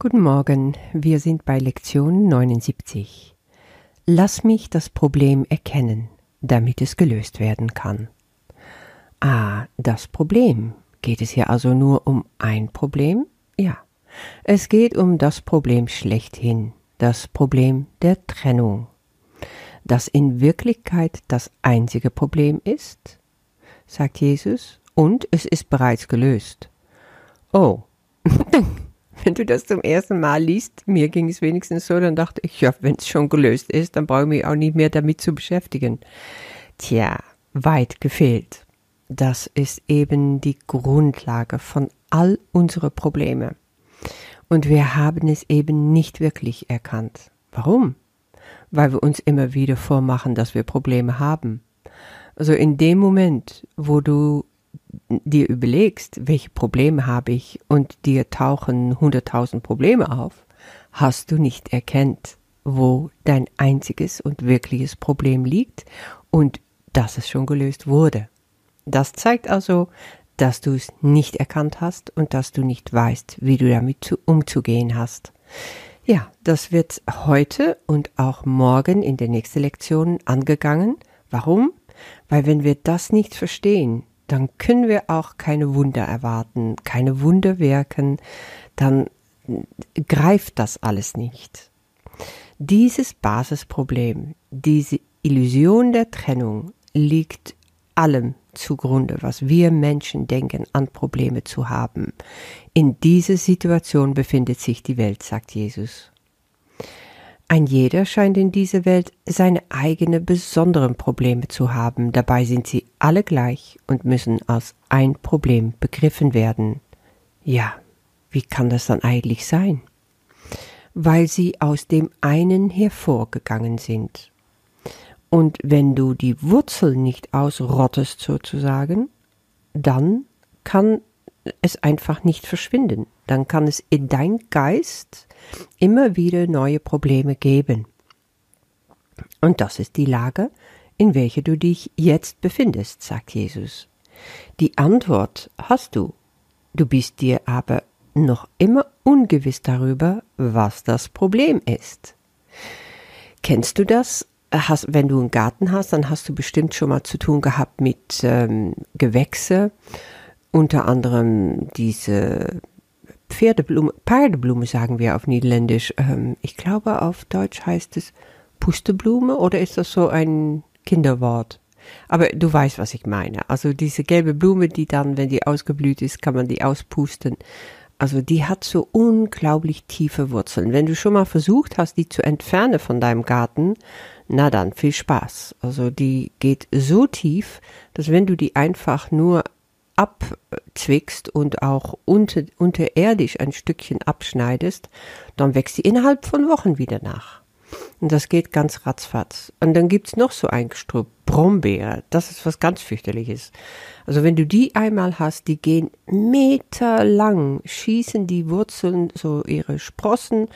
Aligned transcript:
Guten 0.00 0.20
Morgen, 0.20 0.76
wir 0.92 1.20
sind 1.20 1.44
bei 1.44 1.58
Lektion 1.58 2.26
79. 2.26 3.36
Lass 4.06 4.42
mich 4.42 4.68
das 4.68 4.90
Problem 4.90 5.46
erkennen, 5.48 6.08
damit 6.42 6.82
es 6.82 6.96
gelöst 6.96 7.38
werden 7.38 7.74
kann. 7.74 8.08
Ah, 9.20 9.66
das 9.78 10.08
Problem. 10.08 10.74
Geht 11.00 11.22
es 11.22 11.30
hier 11.30 11.48
also 11.48 11.74
nur 11.74 12.08
um 12.08 12.26
ein 12.38 12.70
Problem? 12.70 13.26
Ja, 13.56 13.78
es 14.42 14.68
geht 14.68 14.96
um 14.96 15.16
das 15.16 15.40
Problem 15.40 15.86
schlechthin, 15.86 16.72
das 16.98 17.28
Problem 17.28 17.86
der 18.02 18.26
Trennung. 18.26 18.88
Das 19.84 20.08
in 20.08 20.40
Wirklichkeit 20.40 21.20
das 21.28 21.52
einzige 21.62 22.10
Problem 22.10 22.60
ist, 22.64 23.20
sagt 23.86 24.20
Jesus, 24.20 24.80
und 24.94 25.28
es 25.30 25.46
ist 25.46 25.70
bereits 25.70 26.08
gelöst. 26.08 26.68
Oh, 27.52 27.84
wenn 29.34 29.34
du 29.34 29.44
das 29.44 29.64
zum 29.64 29.80
ersten 29.80 30.20
Mal 30.20 30.42
liest, 30.42 30.86
mir 30.86 31.08
ging 31.08 31.28
es 31.28 31.40
wenigstens 31.40 31.86
so, 31.86 31.98
dann 31.98 32.14
dachte 32.14 32.40
ich, 32.44 32.60
ja, 32.60 32.74
wenn 32.80 32.96
es 32.96 33.08
schon 33.08 33.28
gelöst 33.28 33.70
ist, 33.70 33.96
dann 33.96 34.06
brauche 34.06 34.22
ich 34.22 34.28
mich 34.28 34.46
auch 34.46 34.54
nicht 34.54 34.76
mehr 34.76 34.90
damit 34.90 35.20
zu 35.20 35.34
beschäftigen. 35.34 36.00
Tja, 36.78 37.18
weit 37.54 38.00
gefehlt. 38.00 38.66
Das 39.08 39.50
ist 39.54 39.82
eben 39.88 40.40
die 40.40 40.58
Grundlage 40.66 41.58
von 41.58 41.88
all 42.10 42.38
unsere 42.52 42.90
Probleme. 42.90 43.56
Und 44.48 44.68
wir 44.68 44.94
haben 44.96 45.28
es 45.28 45.44
eben 45.48 45.92
nicht 45.92 46.20
wirklich 46.20 46.68
erkannt. 46.68 47.30
Warum? 47.52 47.94
Weil 48.70 48.92
wir 48.92 49.02
uns 49.02 49.20
immer 49.20 49.54
wieder 49.54 49.76
vormachen, 49.76 50.34
dass 50.34 50.54
wir 50.54 50.64
Probleme 50.64 51.18
haben. 51.18 51.62
Also 52.36 52.52
in 52.52 52.76
dem 52.76 52.98
Moment, 52.98 53.66
wo 53.76 54.00
du 54.00 54.44
dir 55.08 55.48
überlegst, 55.48 56.20
welche 56.26 56.50
Probleme 56.50 57.06
habe 57.06 57.32
ich 57.32 57.60
und 57.68 58.04
dir 58.06 58.30
tauchen 58.30 59.00
hunderttausend 59.00 59.62
Probleme 59.62 60.10
auf, 60.10 60.46
hast 60.92 61.30
du 61.30 61.38
nicht 61.38 61.72
erkennt, 61.72 62.38
wo 62.64 63.10
dein 63.24 63.46
einziges 63.56 64.20
und 64.20 64.44
wirkliches 64.44 64.96
Problem 64.96 65.44
liegt 65.44 65.84
und 66.30 66.60
dass 66.92 67.18
es 67.18 67.28
schon 67.28 67.46
gelöst 67.46 67.86
wurde. 67.86 68.28
Das 68.86 69.12
zeigt 69.12 69.48
also, 69.48 69.88
dass 70.36 70.60
du 70.60 70.74
es 70.74 70.92
nicht 71.00 71.36
erkannt 71.36 71.80
hast 71.80 72.10
und 72.16 72.34
dass 72.34 72.52
du 72.52 72.64
nicht 72.64 72.92
weißt, 72.92 73.36
wie 73.40 73.56
du 73.56 73.68
damit 73.68 74.04
zu, 74.04 74.18
umzugehen 74.24 74.96
hast. 74.96 75.32
Ja, 76.04 76.30
das 76.42 76.72
wird 76.72 77.02
heute 77.08 77.78
und 77.86 78.10
auch 78.16 78.44
morgen 78.44 79.02
in 79.02 79.16
der 79.16 79.28
nächsten 79.28 79.60
Lektion 79.60 80.18
angegangen. 80.24 80.96
Warum? 81.30 81.72
Weil 82.28 82.46
wenn 82.46 82.64
wir 82.64 82.74
das 82.74 83.12
nicht 83.12 83.34
verstehen, 83.34 84.04
dann 84.34 84.48
können 84.58 84.88
wir 84.88 85.04
auch 85.06 85.36
keine 85.36 85.76
Wunder 85.76 86.02
erwarten, 86.02 86.74
keine 86.82 87.20
Wunder 87.20 87.60
wirken, 87.60 88.16
dann 88.74 89.06
greift 90.08 90.58
das 90.58 90.82
alles 90.82 91.16
nicht. 91.16 91.70
Dieses 92.58 93.14
Basisproblem, 93.14 94.34
diese 94.50 94.98
Illusion 95.22 95.92
der 95.92 96.10
Trennung 96.10 96.72
liegt 96.92 97.54
allem 97.94 98.34
zugrunde, 98.54 99.18
was 99.20 99.46
wir 99.46 99.70
Menschen 99.70 100.26
denken, 100.26 100.64
an 100.72 100.88
Probleme 100.88 101.44
zu 101.44 101.68
haben. 101.68 102.12
In 102.72 102.98
dieser 102.98 103.36
Situation 103.36 104.14
befindet 104.14 104.58
sich 104.58 104.82
die 104.82 104.96
Welt, 104.96 105.22
sagt 105.22 105.52
Jesus. 105.52 106.10
Ein 107.54 107.66
jeder 107.66 108.04
scheint 108.04 108.36
in 108.36 108.50
dieser 108.50 108.84
Welt 108.84 109.12
seine 109.26 109.62
eigenen 109.68 110.24
besonderen 110.24 110.96
Probleme 110.96 111.46
zu 111.46 111.72
haben, 111.72 112.10
dabei 112.10 112.44
sind 112.44 112.66
sie 112.66 112.84
alle 112.98 113.22
gleich 113.22 113.78
und 113.86 114.04
müssen 114.04 114.40
als 114.48 114.74
ein 114.88 115.14
Problem 115.14 115.72
begriffen 115.78 116.34
werden. 116.34 116.80
Ja, 117.44 117.74
wie 118.32 118.42
kann 118.42 118.70
das 118.70 118.86
dann 118.86 119.04
eigentlich 119.04 119.46
sein? 119.46 119.82
Weil 120.94 121.28
sie 121.28 121.60
aus 121.60 121.86
dem 121.86 122.10
einen 122.20 122.70
hervorgegangen 122.70 123.78
sind. 123.78 124.32
Und 125.30 125.58
wenn 125.62 125.94
du 125.94 126.14
die 126.14 126.42
Wurzel 126.42 126.96
nicht 126.96 127.32
ausrottest 127.32 128.18
sozusagen, 128.18 129.10
dann 129.74 130.24
kann 130.64 131.02
es 131.60 131.76
einfach 131.82 132.24
nicht 132.24 132.46
verschwinden. 132.46 133.06
Dann 133.26 133.48
kann 133.48 133.66
es 133.66 133.82
in 133.90 134.08
dein 134.08 134.38
Geist 134.50 135.26
immer 135.78 136.16
wieder 136.16 136.46
neue 136.46 136.80
Probleme 136.80 137.36
geben. 137.36 137.86
Und 139.40 139.60
das 139.60 139.78
ist 139.78 139.96
die 139.96 140.06
Lage, 140.06 140.50
in 140.96 141.14
welcher 141.14 141.42
du 141.42 141.56
dich 141.56 141.90
jetzt 141.96 142.40
befindest, 142.40 143.02
sagt 143.02 143.34
Jesus. 143.34 143.88
Die 144.60 144.76
Antwort 144.78 145.50
hast 145.58 145.96
du. 145.96 146.14
Du 146.74 146.86
bist 146.86 147.20
dir 147.20 147.40
aber 147.46 147.82
noch 148.14 148.48
immer 148.58 148.86
ungewiss 149.02 149.62
darüber, 149.62 150.22
was 150.36 150.84
das 150.84 151.08
Problem 151.08 151.60
ist. 151.66 152.14
Kennst 153.42 153.78
du 153.78 153.84
das? 153.84 154.26
Hast, 154.52 154.86
wenn 154.88 155.08
du 155.08 155.18
einen 155.18 155.32
Garten 155.32 155.72
hast, 155.72 155.92
dann 155.92 156.08
hast 156.08 156.28
du 156.28 156.34
bestimmt 156.34 156.74
schon 156.74 156.90
mal 156.90 157.02
zu 157.02 157.18
tun 157.18 157.40
gehabt 157.40 157.80
mit 157.80 158.22
ähm, 158.22 158.74
Gewächse, 158.94 159.72
unter 160.54 160.86
anderem 160.86 161.68
diese 161.76 162.60
Pferdeblume, 163.28 163.92
Pardeblume 164.04 164.66
sagen 164.66 165.00
wir 165.00 165.16
auf 165.16 165.26
Niederländisch. 165.26 165.92
Ähm, 165.96 166.36
ich 166.42 166.56
glaube, 166.56 167.02
auf 167.02 167.24
Deutsch 167.24 167.66
heißt 167.66 167.96
es 167.96 168.12
Pusteblume 168.60 169.36
oder 169.36 169.58
ist 169.60 169.76
das 169.76 169.90
so 169.90 170.08
ein 170.08 170.62
Kinderwort? 170.86 171.58
Aber 172.08 172.28
du 172.28 172.52
weißt, 172.52 172.78
was 172.78 172.94
ich 172.94 173.04
meine. 173.04 173.50
Also 173.50 173.72
diese 173.72 174.04
gelbe 174.04 174.32
Blume, 174.32 174.68
die 174.68 174.86
dann, 174.86 175.16
wenn 175.16 175.28
die 175.28 175.44
ausgeblüht 175.44 176.00
ist, 176.02 176.22
kann 176.22 176.34
man 176.34 176.46
die 176.46 176.62
auspusten. 176.62 177.36
Also 177.98 178.22
die 178.22 178.44
hat 178.44 178.62
so 178.62 178.88
unglaublich 178.92 179.84
tiefe 179.86 180.30
Wurzeln. 180.30 180.72
Wenn 180.72 180.86
du 180.86 180.94
schon 180.94 181.14
mal 181.14 181.26
versucht 181.26 181.78
hast, 181.78 181.96
die 181.96 182.08
zu 182.08 182.22
entfernen 182.22 182.78
von 182.78 183.00
deinem 183.00 183.22
Garten, 183.22 183.74
na 184.28 184.50
dann 184.50 184.72
viel 184.72 184.92
Spaß. 184.92 185.56
Also 185.60 185.90
die 185.90 186.30
geht 186.38 186.68
so 186.72 187.08
tief, 187.08 187.60
dass 187.92 188.10
wenn 188.10 188.26
du 188.26 188.36
die 188.36 188.54
einfach 188.54 189.10
nur 189.10 189.42
abzwickst 189.96 191.28
und 191.28 191.62
auch 191.62 191.98
unter, 192.04 192.42
unterirdisch 192.58 193.38
ein 193.40 193.52
Stückchen 193.52 194.02
abschneidest, 194.02 194.88
dann 195.36 195.54
wächst 195.54 195.76
sie 195.76 195.82
innerhalb 195.82 196.26
von 196.26 196.48
Wochen 196.48 196.78
wieder 196.78 197.00
nach. 197.02 197.42
Und 198.00 198.12
das 198.12 198.28
geht 198.28 198.52
ganz 198.52 198.86
ratzfatz. 198.86 199.52
Und 199.60 199.74
dann 199.74 199.88
gibt's 199.88 200.16
noch 200.16 200.32
so 200.32 200.48
ein 200.48 200.68
Gestrüpp, 200.68 201.08
Brombeere. 201.26 202.04
Das 202.10 202.30
ist 202.30 202.44
was 202.44 202.60
ganz 202.60 202.82
fürchterliches. 202.82 203.50
Also 204.06 204.22
wenn 204.22 204.36
du 204.36 204.46
die 204.46 204.74
einmal 204.74 205.18
hast, 205.18 205.48
die 205.48 205.60
gehen 205.60 205.90
meterlang, 206.06 207.60
schießen 207.64 208.26
die 208.26 208.48
Wurzeln, 208.50 209.10
so 209.14 209.42
ihre 209.44 209.78
Sprossen, 209.78 210.48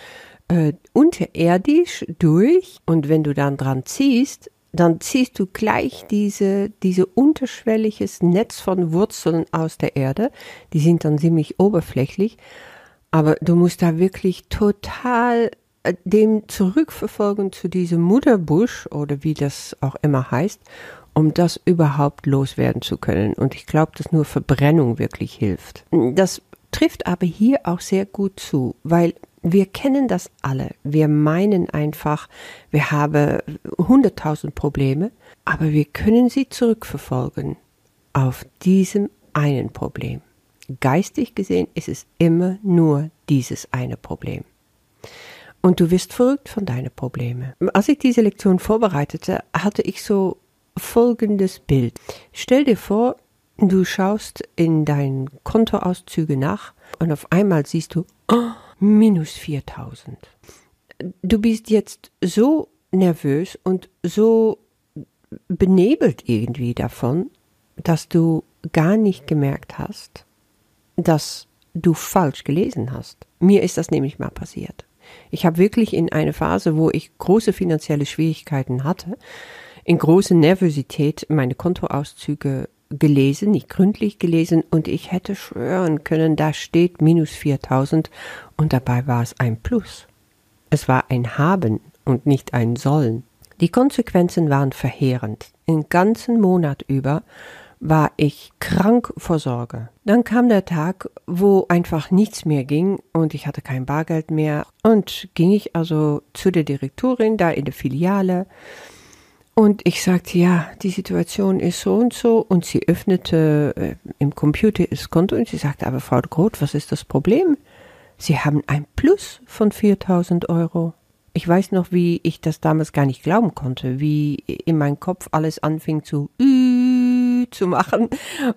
äh, 0.49 0.75
unterirdisch 0.93 2.05
durch. 2.19 2.78
Und 2.87 3.09
wenn 3.09 3.25
du 3.25 3.34
dann 3.34 3.56
dran 3.56 3.87
ziehst, 3.87 4.50
dann 4.72 5.00
ziehst 5.00 5.38
du 5.38 5.46
gleich 5.46 6.04
diese, 6.10 6.70
diese 6.82 7.06
unterschwelliges 7.06 8.22
Netz 8.22 8.60
von 8.60 8.92
Wurzeln 8.92 9.46
aus 9.50 9.78
der 9.78 9.96
Erde. 9.96 10.30
Die 10.72 10.80
sind 10.80 11.04
dann 11.04 11.18
ziemlich 11.18 11.58
oberflächlich. 11.58 12.36
Aber 13.10 13.36
du 13.40 13.56
musst 13.56 13.80
da 13.82 13.98
wirklich 13.98 14.48
total 14.48 15.50
äh, 15.82 15.94
dem 16.04 16.46
zurückverfolgen 16.48 17.52
zu 17.52 17.68
diesem 17.68 18.02
Mutterbusch 18.02 18.86
oder 18.88 19.22
wie 19.24 19.34
das 19.34 19.76
auch 19.80 19.96
immer 20.02 20.30
heißt, 20.30 20.60
um 21.14 21.32
das 21.32 21.58
überhaupt 21.64 22.26
loswerden 22.26 22.82
zu 22.82 22.98
können. 22.98 23.32
Und 23.32 23.54
ich 23.54 23.66
glaube, 23.66 23.92
dass 23.96 24.12
nur 24.12 24.26
Verbrennung 24.26 24.98
wirklich 24.98 25.32
hilft. 25.34 25.84
Das 25.90 26.42
trifft 26.70 27.06
aber 27.06 27.26
hier 27.26 27.60
auch 27.64 27.80
sehr 27.80 28.04
gut 28.04 28.38
zu, 28.38 28.76
weil 28.84 29.14
wir 29.53 29.66
kennen 29.66 30.09
das 30.09 30.31
alle. 30.42 30.70
Wir 30.84 31.09
meinen 31.09 31.70
einfach, 31.70 32.28
wir 32.70 32.91
haben 32.91 33.38
hunderttausend 33.78 34.54
Probleme, 34.54 35.12
aber 35.44 35.70
wir 35.70 35.84
können 35.84 36.28
sie 36.28 36.48
zurückverfolgen 36.48 37.56
auf 38.12 38.44
diesem 38.62 39.10
einen 39.32 39.72
Problem. 39.72 40.20
Geistig 40.81 41.34
gesehen 41.34 41.69
ist 41.75 41.88
es 41.88 42.06
immer 42.19 42.58
nur 42.62 43.10
dieses 43.28 43.72
eine 43.72 43.97
Problem. 43.97 44.44
Und 45.62 45.81
du 45.81 45.90
wirst 45.90 46.12
verrückt 46.12 46.49
von 46.49 46.67
deinen 46.67 46.90
Problemen. 46.94 47.52
Als 47.72 47.88
ich 47.88 47.99
diese 47.99 48.20
Lektion 48.20 48.58
vorbereitete, 48.58 49.43
hatte 49.55 49.82
ich 49.82 50.02
so 50.02 50.38
folgendes 50.76 51.58
Bild. 51.58 51.99
Stell 52.32 52.64
dir 52.64 52.76
vor, 52.76 53.17
du 53.56 53.84
schaust 53.84 54.43
in 54.56 54.84
deinen 54.84 55.28
Kontoauszüge 55.43 56.37
nach 56.37 56.75
und 56.99 57.11
auf 57.11 57.31
einmal 57.32 57.67
siehst 57.67 57.94
du, 57.94 58.05
oh, 58.31 58.52
minus 58.80 59.32
4000. 59.32 60.19
Du 61.22 61.38
bist 61.40 61.70
jetzt 61.70 62.10
so 62.22 62.69
nervös 62.90 63.58
und 63.62 63.88
so 64.02 64.58
benebelt 65.48 66.28
irgendwie 66.28 66.75
davon, 66.75 67.30
dass 67.76 68.08
du 68.08 68.44
gar 68.72 68.96
nicht 68.96 69.26
gemerkt 69.26 69.78
hast, 69.78 70.25
dass 70.96 71.46
du 71.75 71.94
falsch 71.94 72.44
gelesen 72.44 72.92
hast. 72.92 73.26
Mir 73.38 73.62
ist 73.62 73.76
das 73.78 73.90
nämlich 73.90 74.19
mal 74.19 74.30
passiert. 74.30 74.86
Ich 75.31 75.46
habe 75.46 75.58
wirklich 75.58 75.94
in 75.94 76.12
einer 76.12 76.32
Phase, 76.32 76.76
wo 76.76 76.90
ich 76.90 77.16
große 77.19 77.52
finanzielle 77.52 78.06
Schwierigkeiten 78.06 78.84
hatte, 78.84 79.16
in 79.84 79.98
großer 79.98 80.34
Nervosität 80.34 81.26
meine 81.28 81.54
Kontoauszüge 81.54 82.69
gelesen, 82.90 83.50
nicht 83.50 83.69
gründlich 83.69 84.19
gelesen 84.19 84.64
und 84.70 84.88
ich 84.88 85.12
hätte 85.12 85.35
schwören 85.35 86.05
können, 86.05 86.37
da 86.37 86.52
steht 86.52 87.02
minus 87.02 87.31
4000 87.31 88.11
und 88.56 88.73
dabei 88.73 89.06
war 89.06 89.23
es 89.23 89.38
ein 89.38 89.61
Plus. 89.61 90.06
Es 90.70 90.88
war 90.88 91.05
ein 91.11 91.38
Haben 91.38 91.81
und 92.05 92.26
nicht 92.26 92.55
ein 92.55 92.76
Sollen. 92.76 93.25
Die 93.61 93.69
Konsequenzen 93.70 94.50
waren 94.50 94.73
verheerend. 94.73 95.50
Den 95.69 95.88
ganzen 95.88 96.40
Monat 96.40 96.82
über 96.87 97.23
war 97.81 98.12
ich 98.17 98.52
krank 98.58 99.12
vor 99.17 99.38
Sorge. 99.38 99.88
Dann 100.05 100.25
kam 100.25 100.49
der 100.49 100.64
Tag, 100.64 101.11
wo 101.26 101.67
einfach 101.69 102.11
nichts 102.11 102.44
mehr 102.44 102.64
ging 102.64 102.99
und 103.12 103.34
ich 103.34 103.46
hatte 103.46 103.62
kein 103.62 103.87
Bargeld 103.87 104.31
mehr 104.31 104.67
und 104.82 105.29
ging 105.34 105.52
ich 105.52 105.76
also 105.76 106.23
zu 106.32 106.50
der 106.50 106.64
Direktorin 106.64 107.37
da 107.37 107.50
in 107.50 107.64
der 107.64 107.75
Filiale 107.75 108.46
und 109.58 109.81
ich 109.82 110.05
sagte, 110.05 110.38
ja, 110.38 110.70
die 110.82 110.90
Situation 110.90 111.58
ist 111.58 111.81
so 111.81 111.96
und 111.96 112.12
so 112.12 112.46
und 112.49 112.64
sie 112.64 112.87
öffnete 112.87 113.75
äh, 113.76 113.94
im 114.20 114.32
Computer 114.32 114.84
das 114.88 115.10
Konto 115.10 115.34
und 115.34 115.49
sie 115.49 115.56
sagte, 115.56 115.88
aber 115.88 115.99
Frau 115.99 116.20
Groot, 116.20 116.62
was 116.62 116.75
ist 116.75 116.93
das 116.93 117.05
Problem? 117.05 117.56
Sie 118.19 118.38
haben 118.38 118.62
ein 118.69 118.87
Plus 118.94 119.40
von 119.46 119.72
4000 119.72 120.49
Euro. 120.49 120.94
Ich 121.32 121.49
weiß 121.49 121.72
noch, 121.72 121.90
wie 121.90 122.20
ich 122.22 122.40
das 122.40 122.60
damals 122.60 122.93
gar 122.93 123.05
nicht 123.05 123.25
glauben 123.25 123.52
konnte, 123.56 123.99
wie 123.99 124.37
in 124.37 124.78
meinem 124.78 125.00
Kopf 125.00 125.26
alles 125.32 125.60
anfing 125.60 126.05
zu 126.05 126.31
zu 127.50 127.66
machen. 127.66 128.10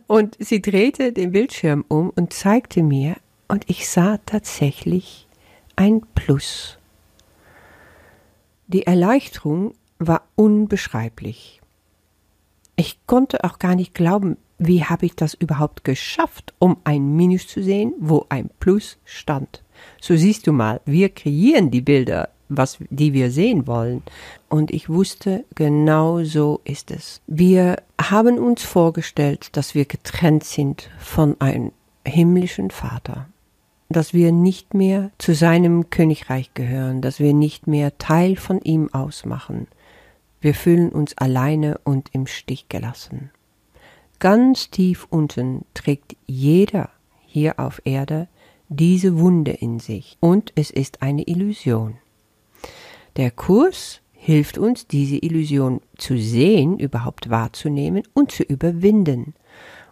Und 0.05 0.37
sie 0.37 0.61
drehte 0.61 1.13
den 1.13 1.31
Bildschirm 1.31 1.83
um 1.87 2.11
und 2.11 2.31
zeigte 2.31 2.83
mir, 2.83 3.15
und 3.47 3.67
ich 3.67 3.89
sah 3.89 4.19
tatsächlich 4.27 5.27
ein 5.75 6.01
Plus. 6.13 6.77
Die 8.67 8.85
Erleichterung 8.85 9.73
war 10.07 10.23
unbeschreiblich. 10.35 11.61
Ich 12.75 12.99
konnte 13.05 13.43
auch 13.43 13.59
gar 13.59 13.75
nicht 13.75 13.93
glauben, 13.93 14.37
wie 14.57 14.83
habe 14.83 15.05
ich 15.05 15.15
das 15.15 15.33
überhaupt 15.33 15.83
geschafft, 15.83 16.53
um 16.59 16.77
ein 16.83 17.15
Minus 17.15 17.47
zu 17.47 17.63
sehen, 17.63 17.93
wo 17.99 18.25
ein 18.29 18.49
Plus 18.59 18.97
stand. 19.05 19.63
So 19.99 20.15
siehst 20.15 20.45
du 20.47 20.51
mal, 20.51 20.81
wir 20.85 21.09
kreieren 21.09 21.71
die 21.71 21.81
Bilder 21.81 22.29
was, 22.57 22.77
die 22.89 23.13
wir 23.13 23.31
sehen 23.31 23.65
wollen. 23.67 24.03
Und 24.49 24.71
ich 24.71 24.89
wusste, 24.89 25.45
genau 25.55 26.23
so 26.23 26.61
ist 26.63 26.91
es. 26.91 27.21
Wir 27.27 27.77
haben 27.99 28.37
uns 28.37 28.63
vorgestellt, 28.63 29.55
dass 29.55 29.73
wir 29.73 29.85
getrennt 29.85 30.43
sind 30.43 30.89
von 30.99 31.39
einem 31.39 31.71
himmlischen 32.05 32.71
Vater, 32.71 33.27
dass 33.89 34.13
wir 34.13 34.31
nicht 34.31 34.73
mehr 34.73 35.11
zu 35.17 35.33
seinem 35.33 35.89
Königreich 35.89 36.53
gehören, 36.53 37.01
dass 37.01 37.19
wir 37.19 37.33
nicht 37.33 37.67
mehr 37.67 37.97
Teil 37.97 38.35
von 38.35 38.59
ihm 38.61 38.93
ausmachen. 38.93 39.67
Wir 40.41 40.55
fühlen 40.55 40.89
uns 40.89 41.15
alleine 41.17 41.79
und 41.83 42.09
im 42.13 42.25
Stich 42.25 42.67
gelassen. 42.67 43.29
Ganz 44.19 44.71
tief 44.71 45.07
unten 45.09 45.65
trägt 45.73 46.15
jeder 46.25 46.89
hier 47.25 47.59
auf 47.59 47.81
Erde 47.85 48.27
diese 48.67 49.19
Wunde 49.19 49.51
in 49.51 49.79
sich, 49.79 50.17
und 50.19 50.53
es 50.55 50.71
ist 50.71 51.01
eine 51.01 51.23
Illusion. 51.27 51.97
Der 53.17 53.29
Kurs 53.29 54.01
hilft 54.13 54.57
uns, 54.57 54.87
diese 54.87 55.17
Illusion 55.17 55.81
zu 55.97 56.17
sehen, 56.17 56.79
überhaupt 56.79 57.29
wahrzunehmen 57.29 58.03
und 58.13 58.31
zu 58.31 58.43
überwinden. 58.43 59.33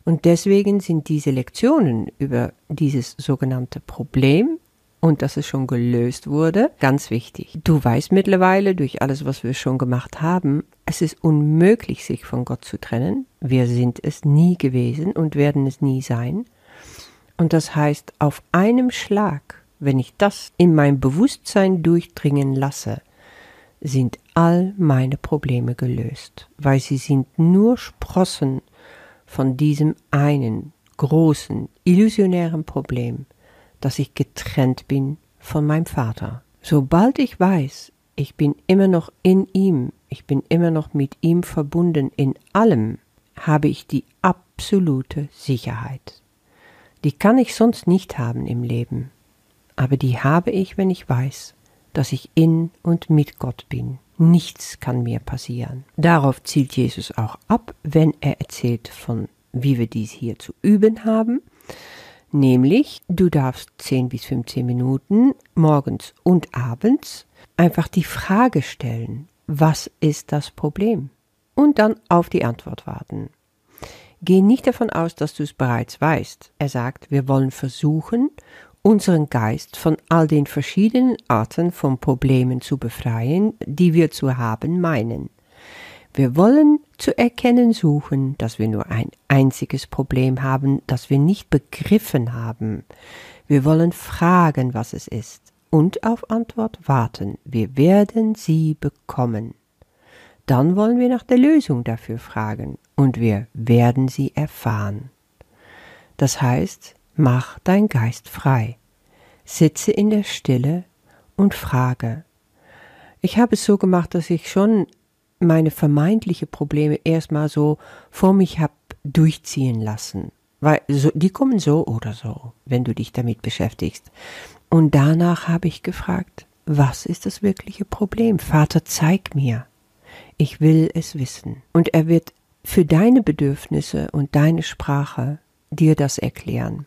Und 0.06 0.26
deswegen 0.26 0.80
sind 0.80 1.10
diese 1.10 1.32
Lektionen 1.32 2.12
über 2.20 2.54
dieses 2.70 3.16
sogenannte 3.18 3.80
Problem 3.80 4.59
und 5.00 5.22
dass 5.22 5.38
es 5.38 5.48
schon 5.48 5.68
gelöst 5.68 6.28
wurde, 6.28 6.72
ganz 6.80 7.10
wichtig. 7.10 7.60
Du 7.64 7.84
weißt 7.84 8.12
mittlerweile 8.12 8.76
durch 8.76 9.02
alles, 9.02 9.26
was 9.26 9.44
wir 9.44 9.54
schon 9.54 9.78
gemacht 9.78 10.22
haben, 10.22 10.64
es 10.86 11.02
ist 11.02 11.24
unmöglich, 11.24 12.04
sich 12.06 12.26
von 12.26 12.46
Gott 12.46 12.66
zu 12.66 12.80
trennen. 12.80 13.26
Wir 13.40 13.68
sind 13.68 14.04
es 14.04 14.26
nie 14.26 14.58
gewesen 14.58 15.14
und 15.14 15.36
werden 15.36 15.68
es 15.68 15.82
nie 15.82 16.02
sein. 16.02 16.46
Und 17.38 17.54
das 17.54 17.76
heißt, 17.76 18.14
auf 18.20 18.42
einem 18.52 18.92
Schlag, 18.92 19.64
wenn 19.80 20.00
ich 20.00 20.16
das 20.18 20.52
in 20.58 20.76
mein 20.76 21.00
Bewusstsein 21.00 21.84
durchdringen 21.84 22.54
lasse, 22.54 23.02
sind 23.82 24.18
all 24.34 24.74
meine 24.78 25.16
Probleme 25.16 25.76
gelöst, 25.76 26.50
weil 26.58 26.80
sie 26.80 26.98
sind 26.98 27.28
nur 27.40 27.78
Sprossen 27.78 28.62
von 29.26 29.56
diesem 29.56 29.96
einen 30.12 30.74
großen, 30.98 31.70
illusionären 31.86 32.66
Problem, 32.66 33.26
dass 33.82 34.00
ich 34.00 34.16
getrennt 34.16 34.88
bin 34.88 35.18
von 35.40 35.66
meinem 35.66 35.86
Vater. 35.86 36.44
Sobald 36.62 37.20
ich 37.20 37.40
weiß, 37.40 37.92
ich 38.16 38.36
bin 38.36 38.56
immer 38.68 38.88
noch 38.88 39.12
in 39.24 39.48
ihm, 39.54 39.94
ich 40.10 40.26
bin 40.26 40.44
immer 40.50 40.72
noch 40.72 40.94
mit 40.94 41.18
ihm 41.22 41.44
verbunden 41.44 42.12
in 42.16 42.36
allem, 42.54 42.98
habe 43.40 43.68
ich 43.68 43.88
die 43.88 44.04
absolute 44.22 45.30
Sicherheit. 45.32 46.22
Die 47.04 47.14
kann 47.14 47.38
ich 47.38 47.56
sonst 47.56 47.88
nicht 47.88 48.18
haben 48.18 48.46
im 48.46 48.64
Leben, 48.64 49.12
aber 49.78 49.96
die 49.96 50.20
habe 50.20 50.52
ich, 50.52 50.78
wenn 50.78 50.90
ich 50.90 51.08
weiß, 51.08 51.56
dass 51.94 52.12
ich 52.12 52.30
in 52.36 52.72
und 52.84 53.10
mit 53.10 53.40
Gott 53.40 53.66
bin. 53.70 54.00
Nichts 54.18 54.82
kann 54.82 55.04
mir 55.04 55.20
passieren. 55.20 55.86
Darauf 55.96 56.44
zielt 56.44 56.76
Jesus 56.76 57.18
auch 57.18 57.38
ab, 57.48 57.74
wenn 57.84 58.14
er 58.20 58.42
erzählt 58.42 58.90
von, 58.90 59.30
wie 59.54 59.78
wir 59.80 59.88
dies 59.88 60.12
hier 60.12 60.38
zu 60.38 60.54
üben 60.62 61.06
haben. 61.06 61.42
Nämlich, 62.32 63.02
du 63.08 63.30
darfst 63.30 63.70
10 63.80 64.10
bis 64.10 64.26
15 64.26 64.66
Minuten 64.66 65.34
morgens 65.56 66.14
und 66.24 66.48
abends 66.56 67.26
einfach 67.58 67.88
die 67.88 68.04
Frage 68.04 68.62
stellen, 68.62 69.28
was 69.48 69.90
ist 70.00 70.32
das 70.32 70.52
Problem? 70.52 71.10
Und 71.56 71.80
dann 71.80 71.96
auf 72.08 72.30
die 72.30 72.46
Antwort 72.46 72.86
warten. 72.86 73.30
Geh 74.22 74.42
nicht 74.42 74.68
davon 74.68 74.90
aus, 74.90 75.16
dass 75.16 75.34
du 75.34 75.44
es 75.44 75.54
bereits 75.54 76.00
weißt. 76.00 76.52
Er 76.60 76.70
sagt, 76.70 77.10
wir 77.10 77.28
wollen 77.28 77.52
versuchen, 77.52 78.30
unseren 78.82 79.30
Geist 79.30 79.78
von 79.78 79.98
all 80.10 80.28
den 80.28 80.46
verschiedenen 80.46 81.18
Arten 81.28 81.72
von 81.72 81.98
Problemen 81.98 82.62
zu 82.62 82.78
befreien, 82.78 83.54
die 83.66 83.94
wir 83.94 84.12
zu 84.12 84.38
haben 84.38 84.80
meinen. 84.82 85.30
Wir 86.20 86.36
wollen 86.36 86.80
zu 86.98 87.18
erkennen 87.18 87.72
suchen, 87.72 88.38
dass 88.40 88.60
wir 88.60 88.68
nur 88.68 88.88
ein 88.88 89.10
einziges 89.30 89.88
Problem 89.88 90.44
haben, 90.44 90.82
das 90.86 91.10
wir 91.10 91.18
nicht 91.18 91.50
begriffen 91.50 92.34
haben. 92.34 92.84
Wir 93.48 93.64
wollen 93.64 93.94
fragen, 93.94 94.74
was 94.74 94.92
es 94.92 95.08
ist, 95.08 95.54
und 95.70 96.04
auf 96.04 96.30
Antwort 96.30 96.78
warten. 96.84 97.38
Wir 97.46 97.78
werden 97.78 98.36
sie 98.36 98.76
bekommen. 98.78 99.54
Dann 100.46 100.76
wollen 100.76 101.00
wir 101.00 101.08
nach 101.08 101.24
der 101.24 101.38
Lösung 101.38 101.86
dafür 101.86 102.18
fragen, 102.18 102.80
und 102.98 103.18
wir 103.18 103.48
werden 103.54 104.10
sie 104.10 104.36
erfahren. 104.36 105.12
Das 106.18 106.42
heißt, 106.42 106.96
Mach 107.16 107.60
dein 107.64 107.88
Geist 107.88 108.28
frei. 108.28 108.78
Sitze 109.46 109.94
in 109.94 110.10
der 110.10 110.24
Stille 110.24 110.84
und 111.38 111.54
frage. 111.54 112.26
Ich 113.22 113.38
habe 113.38 113.56
es 113.56 113.64
so 113.64 113.78
gemacht, 113.78 114.16
dass 114.16 114.30
ich 114.30 114.52
schon 114.52 114.86
meine 115.40 115.72
vermeintliche 115.72 116.46
Probleme 116.46 117.00
erstmal 117.04 117.50
so 117.50 117.78
vor 118.12 118.34
mich 118.34 118.60
hab 118.60 118.72
durchziehen 119.04 119.82
lassen. 119.82 120.32
Weil 120.62 120.82
so, 120.88 121.12
die 121.14 121.30
kommen 121.30 121.60
so 121.60 121.86
oder 121.86 122.14
so, 122.14 122.54
wenn 122.66 122.84
du 122.84 122.94
dich 122.94 123.14
damit 123.14 123.42
beschäftigst. 123.42 124.12
Und 124.70 124.94
danach 124.94 125.48
habe 125.48 125.68
ich 125.68 125.84
gefragt, 125.84 126.46
was 126.66 127.06
ist 127.06 127.26
das 127.26 127.42
wirkliche 127.42 127.86
Problem? 127.86 128.40
Vater, 128.40 128.84
zeig 128.84 129.34
mir. 129.34 129.66
Ich 130.38 130.60
will 130.60 130.92
es 130.94 131.18
wissen. 131.18 131.64
Und 131.72 131.94
er 131.94 132.08
wird 132.08 132.34
für 132.64 132.86
deine 132.86 133.24
Bedürfnisse 133.24 134.10
und 134.12 134.36
deine 134.36 134.64
Sprache 134.64 135.40
dir 135.72 135.96
das 135.96 136.18
erklären 136.18 136.86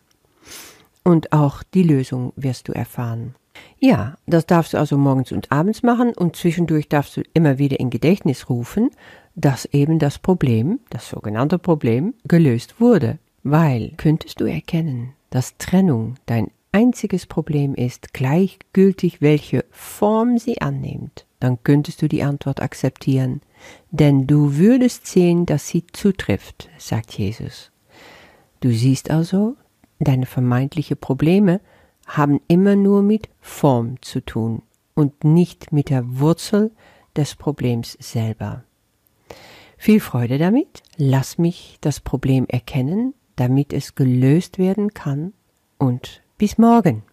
und 1.03 1.33
auch 1.33 1.63
die 1.63 1.83
Lösung 1.83 2.33
wirst 2.35 2.67
du 2.67 2.71
erfahren. 2.71 3.35
Ja, 3.79 4.15
das 4.25 4.45
darfst 4.45 4.73
du 4.73 4.77
also 4.77 4.97
morgens 4.97 5.31
und 5.31 5.51
abends 5.51 5.83
machen 5.83 6.13
und 6.13 6.35
zwischendurch 6.35 6.87
darfst 6.87 7.17
du 7.17 7.21
immer 7.33 7.57
wieder 7.57 7.79
in 7.79 7.89
Gedächtnis 7.89 8.49
rufen, 8.49 8.91
dass 9.35 9.65
eben 9.65 9.99
das 9.99 10.19
Problem, 10.19 10.79
das 10.89 11.09
sogenannte 11.09 11.59
Problem, 11.59 12.13
gelöst 12.27 12.79
wurde. 12.79 13.19
Weil 13.43 13.91
könntest 13.97 14.39
du 14.39 14.45
erkennen, 14.45 15.13
dass 15.29 15.57
Trennung 15.57 16.15
dein 16.25 16.49
einziges 16.71 17.25
Problem 17.25 17.75
ist, 17.75 18.13
gleichgültig 18.13 19.21
welche 19.21 19.65
Form 19.71 20.37
sie 20.37 20.61
annimmt, 20.61 21.25
dann 21.39 21.61
könntest 21.63 22.01
du 22.01 22.07
die 22.07 22.23
Antwort 22.23 22.61
akzeptieren, 22.61 23.41
denn 23.91 24.27
du 24.27 24.55
würdest 24.57 25.07
sehen, 25.07 25.45
dass 25.45 25.67
sie 25.67 25.85
zutrifft, 25.91 26.69
sagt 26.77 27.13
Jesus. 27.13 27.71
Du 28.61 28.71
siehst 28.71 29.11
also, 29.11 29.57
Deine 30.03 30.25
vermeintlichen 30.25 30.97
Probleme 30.97 31.61
haben 32.05 32.41
immer 32.47 32.75
nur 32.75 33.01
mit 33.01 33.29
Form 33.39 34.01
zu 34.01 34.21
tun 34.21 34.61
und 34.93 35.23
nicht 35.23 35.71
mit 35.71 35.89
der 35.89 36.19
Wurzel 36.19 36.71
des 37.15 37.35
Problems 37.35 37.97
selber. 37.99 38.63
Viel 39.77 39.99
Freude 39.99 40.37
damit, 40.37 40.81
lass 40.97 41.37
mich 41.37 41.77
das 41.81 41.99
Problem 41.99 42.45
erkennen, 42.47 43.13
damit 43.35 43.73
es 43.73 43.95
gelöst 43.95 44.57
werden 44.57 44.93
kann 44.93 45.33
und 45.77 46.21
bis 46.37 46.57
morgen. 46.57 47.03